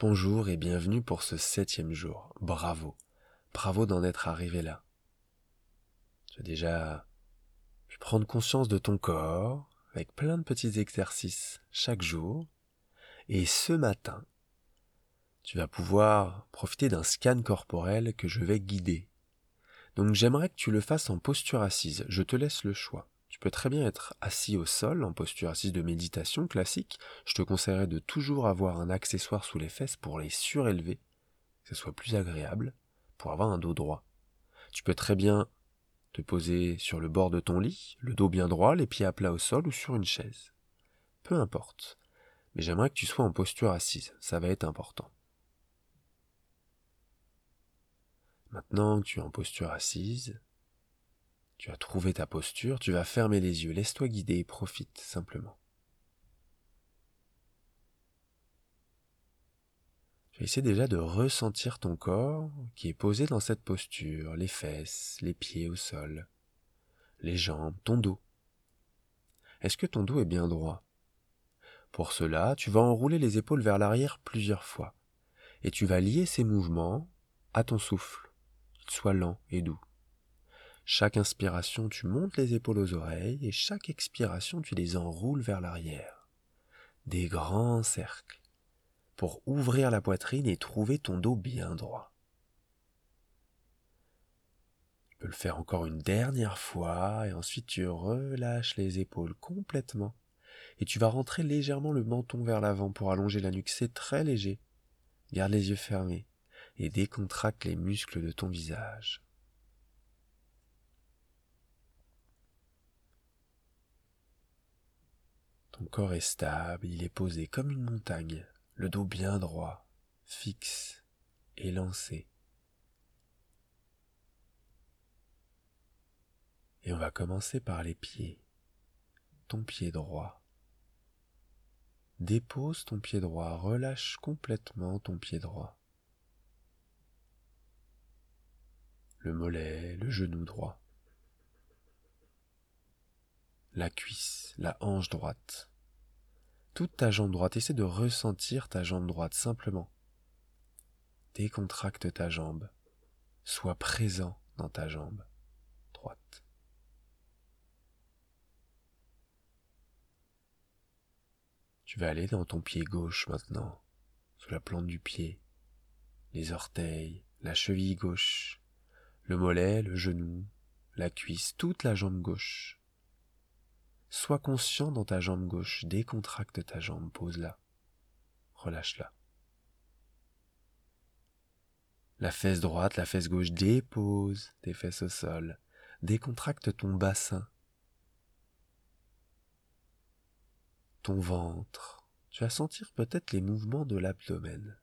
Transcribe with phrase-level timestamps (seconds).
[0.00, 2.32] Bonjour et bienvenue pour ce septième jour.
[2.40, 2.96] Bravo.
[3.52, 4.82] Bravo d'en être arrivé là.
[6.32, 7.06] Tu as déjà
[7.86, 12.46] pu prendre conscience de ton corps avec plein de petits exercices chaque jour.
[13.28, 14.24] Et ce matin,
[15.42, 19.06] tu vas pouvoir profiter d'un scan corporel que je vais guider.
[19.96, 22.06] Donc j'aimerais que tu le fasses en posture assise.
[22.08, 23.10] Je te laisse le choix.
[23.40, 26.98] Tu peux très bien être assis au sol en posture assise de méditation classique.
[27.24, 30.96] Je te conseillerais de toujours avoir un accessoire sous les fesses pour les surélever,
[31.62, 32.74] que ce soit plus agréable,
[33.16, 34.04] pour avoir un dos droit.
[34.72, 35.48] Tu peux très bien
[36.12, 39.12] te poser sur le bord de ton lit, le dos bien droit, les pieds à
[39.14, 40.52] plat au sol ou sur une chaise.
[41.22, 41.98] Peu importe.
[42.54, 45.10] Mais j'aimerais que tu sois en posture assise, ça va être important.
[48.50, 50.38] Maintenant que tu es en posture assise,
[51.60, 55.58] tu as trouvé ta posture, tu vas fermer les yeux, laisse-toi guider profite simplement.
[60.30, 64.48] Tu vas essayer déjà de ressentir ton corps qui est posé dans cette posture, les
[64.48, 66.28] fesses, les pieds au sol,
[67.18, 68.22] les jambes, ton dos.
[69.60, 70.82] Est-ce que ton dos est bien droit?
[71.92, 74.94] Pour cela, tu vas enrouler les épaules vers l'arrière plusieurs fois,
[75.62, 77.06] et tu vas lier ces mouvements
[77.52, 78.32] à ton souffle,
[78.78, 79.78] qu'il soit lent et doux.
[80.92, 85.60] Chaque inspiration, tu montes les épaules aux oreilles et chaque expiration, tu les enroules vers
[85.60, 86.28] l'arrière.
[87.06, 88.40] Des grands cercles
[89.14, 92.12] pour ouvrir la poitrine et trouver ton dos bien droit.
[95.10, 100.16] Tu peux le faire encore une dernière fois et ensuite tu relâches les épaules complètement
[100.78, 103.68] et tu vas rentrer légèrement le menton vers l'avant pour allonger la nuque.
[103.68, 104.58] C'est très léger.
[105.32, 106.26] Garde les yeux fermés
[106.78, 109.22] et décontracte les muscles de ton visage.
[115.88, 119.88] Corps est stable, il est posé comme une montagne, le dos bien droit,
[120.24, 121.02] fixe,
[121.56, 122.28] élancé.
[126.84, 128.40] Et on va commencer par les pieds.
[129.48, 130.44] Ton pied droit.
[132.20, 135.78] Dépose ton pied droit, relâche complètement ton pied droit.
[139.18, 140.80] Le mollet, le genou droit.
[143.72, 145.69] La cuisse, la hanche droite
[146.80, 147.58] toute ta jambe droite.
[147.58, 149.92] Essaie de ressentir ta jambe droite simplement.
[151.34, 152.70] Décontracte ta jambe.
[153.44, 155.22] Sois présent dans ta jambe
[155.92, 156.42] droite.
[161.84, 163.82] Tu vas aller dans ton pied gauche maintenant,
[164.38, 165.38] sous la plante du pied,
[166.32, 168.62] les orteils, la cheville gauche,
[169.24, 170.46] le mollet, le genou,
[170.96, 172.79] la cuisse, toute la jambe gauche.
[174.10, 177.58] Sois conscient dans ta jambe gauche, décontracte ta jambe, pose-la,
[178.54, 179.12] relâche-la.
[182.18, 185.60] La fesse droite, la fesse gauche, dépose tes fesses au sol,
[186.02, 187.48] décontracte ton bassin,
[191.02, 192.04] ton ventre.
[192.30, 194.76] Tu vas sentir peut-être les mouvements de l'abdomen.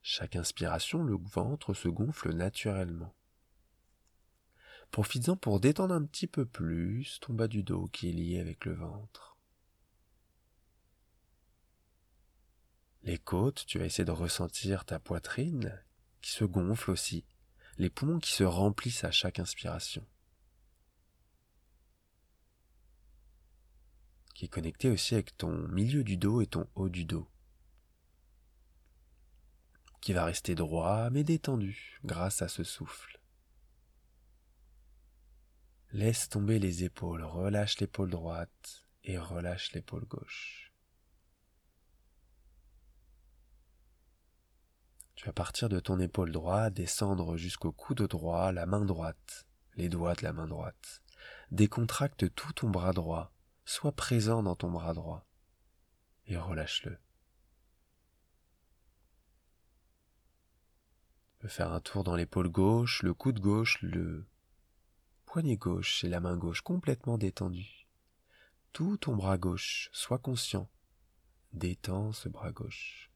[0.00, 3.14] Chaque inspiration, le ventre se gonfle naturellement.
[4.90, 8.64] Profites-en pour détendre un petit peu plus ton bas du dos qui est lié avec
[8.64, 9.36] le ventre.
[13.02, 15.80] Les côtes, tu vas essayer de ressentir ta poitrine
[16.22, 17.24] qui se gonfle aussi,
[17.78, 20.04] les poumons qui se remplissent à chaque inspiration.
[24.36, 27.26] qui est connecté aussi avec ton milieu du dos et ton haut du dos,
[30.02, 33.15] qui va rester droit mais détendu grâce à ce souffle.
[35.96, 40.70] Laisse tomber les épaules, relâche l'épaule droite et relâche l'épaule gauche.
[45.14, 49.46] Tu vas partir de ton épaule droite, descendre jusqu'au coude droit, la main droite,
[49.76, 51.00] les doigts de la main droite.
[51.50, 53.32] Décontracte tout ton bras droit,
[53.64, 55.26] sois présent dans ton bras droit
[56.26, 56.98] et relâche-le.
[61.30, 64.26] Tu peux faire un tour dans l'épaule gauche, le coude gauche, le
[65.36, 67.86] poignet gauche et la main gauche complètement détendue.
[68.72, 70.70] Tout ton bras gauche, sois conscient.
[71.52, 73.10] Détends ce bras gauche.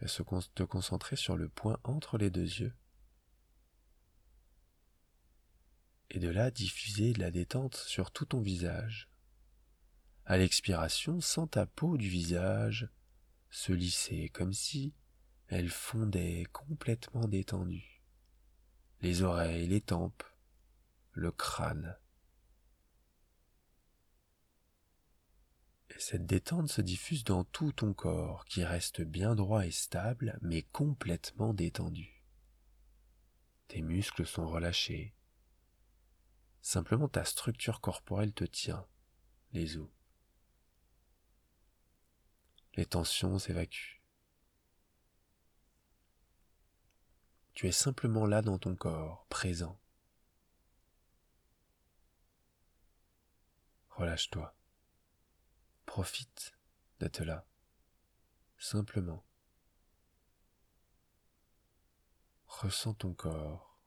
[0.00, 0.06] Tu
[0.54, 2.74] te concentrer sur le point entre les deux yeux.
[6.10, 9.08] Et de là diffuser la détente sur tout ton visage.
[10.26, 12.90] À l'expiration, sens ta peau du visage
[13.54, 14.94] se lisser comme si
[15.46, 18.02] elle fondait complètement détendue.
[19.00, 20.24] Les oreilles, les tempes,
[21.12, 21.96] le crâne.
[25.90, 30.36] Et cette détente se diffuse dans tout ton corps qui reste bien droit et stable
[30.42, 32.24] mais complètement détendu.
[33.68, 35.14] Tes muscles sont relâchés.
[36.60, 38.84] Simplement ta structure corporelle te tient,
[39.52, 39.93] les os.
[42.74, 44.02] Les tensions s'évacuent.
[47.52, 49.80] Tu es simplement là dans ton corps, présent.
[53.90, 54.56] Relâche-toi.
[55.86, 56.56] Profite
[56.98, 57.46] d'être là.
[58.58, 59.24] Simplement.
[62.48, 63.78] Ressens ton corps,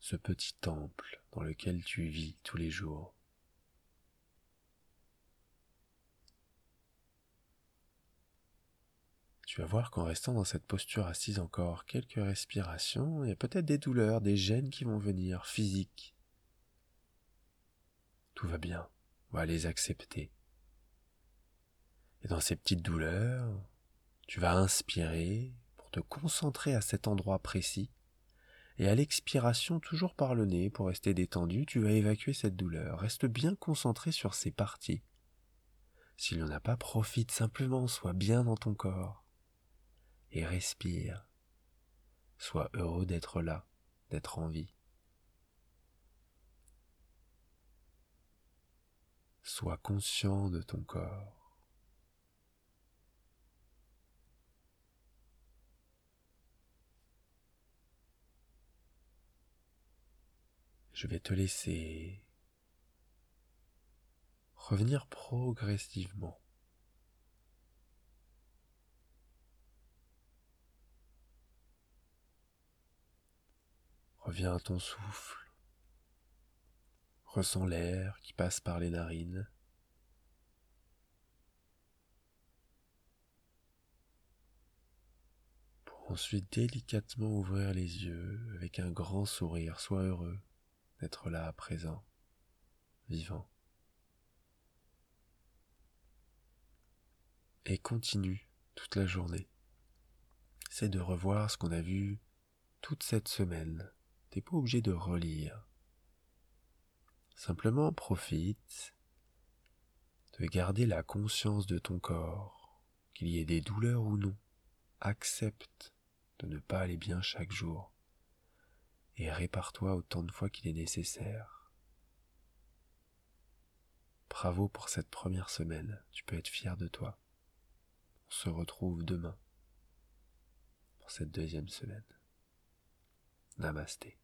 [0.00, 3.14] ce petit temple dans lequel tu vis tous les jours.
[9.50, 13.36] Tu vas voir qu'en restant dans cette posture assise encore quelques respirations, il y a
[13.36, 16.14] peut-être des douleurs, des gènes qui vont venir, physiques.
[18.34, 18.88] Tout va bien,
[19.32, 20.30] on va les accepter.
[22.22, 23.60] Et dans ces petites douleurs,
[24.28, 27.90] tu vas inspirer pour te concentrer à cet endroit précis.
[28.78, 33.00] Et à l'expiration, toujours par le nez, pour rester détendu, tu vas évacuer cette douleur.
[33.00, 35.02] Reste bien concentré sur ces parties.
[36.16, 39.19] S'il n'y en a pas, profite simplement, sois bien dans ton corps
[40.32, 41.26] et respire.
[42.38, 43.66] Sois heureux d'être là,
[44.10, 44.74] d'être en vie.
[49.42, 51.58] Sois conscient de ton corps.
[60.92, 62.22] Je vais te laisser
[64.54, 66.39] revenir progressivement
[74.30, 75.50] Reviens à ton souffle.
[77.24, 79.50] Ressens l'air qui passe par les narines.
[85.84, 89.80] Pour ensuite délicatement ouvrir les yeux avec un grand sourire.
[89.80, 90.38] Sois heureux
[91.00, 92.06] d'être là à présent,
[93.08, 93.50] vivant.
[97.64, 99.50] Et continue toute la journée.
[100.70, 102.20] C'est de revoir ce qu'on a vu
[102.80, 103.90] toute cette semaine
[104.30, 105.66] T'es pas obligé de relire.
[107.34, 108.94] Simplement profite
[110.38, 112.82] de garder la conscience de ton corps,
[113.14, 114.36] qu'il y ait des douleurs ou non.
[115.00, 115.92] Accepte
[116.38, 117.92] de ne pas aller bien chaque jour
[119.16, 121.70] et répare-toi autant de fois qu'il est nécessaire.
[124.30, 127.18] Bravo pour cette première semaine, tu peux être fier de toi.
[128.28, 129.36] On se retrouve demain
[131.00, 132.04] pour cette deuxième semaine.
[133.60, 134.16] Namasté.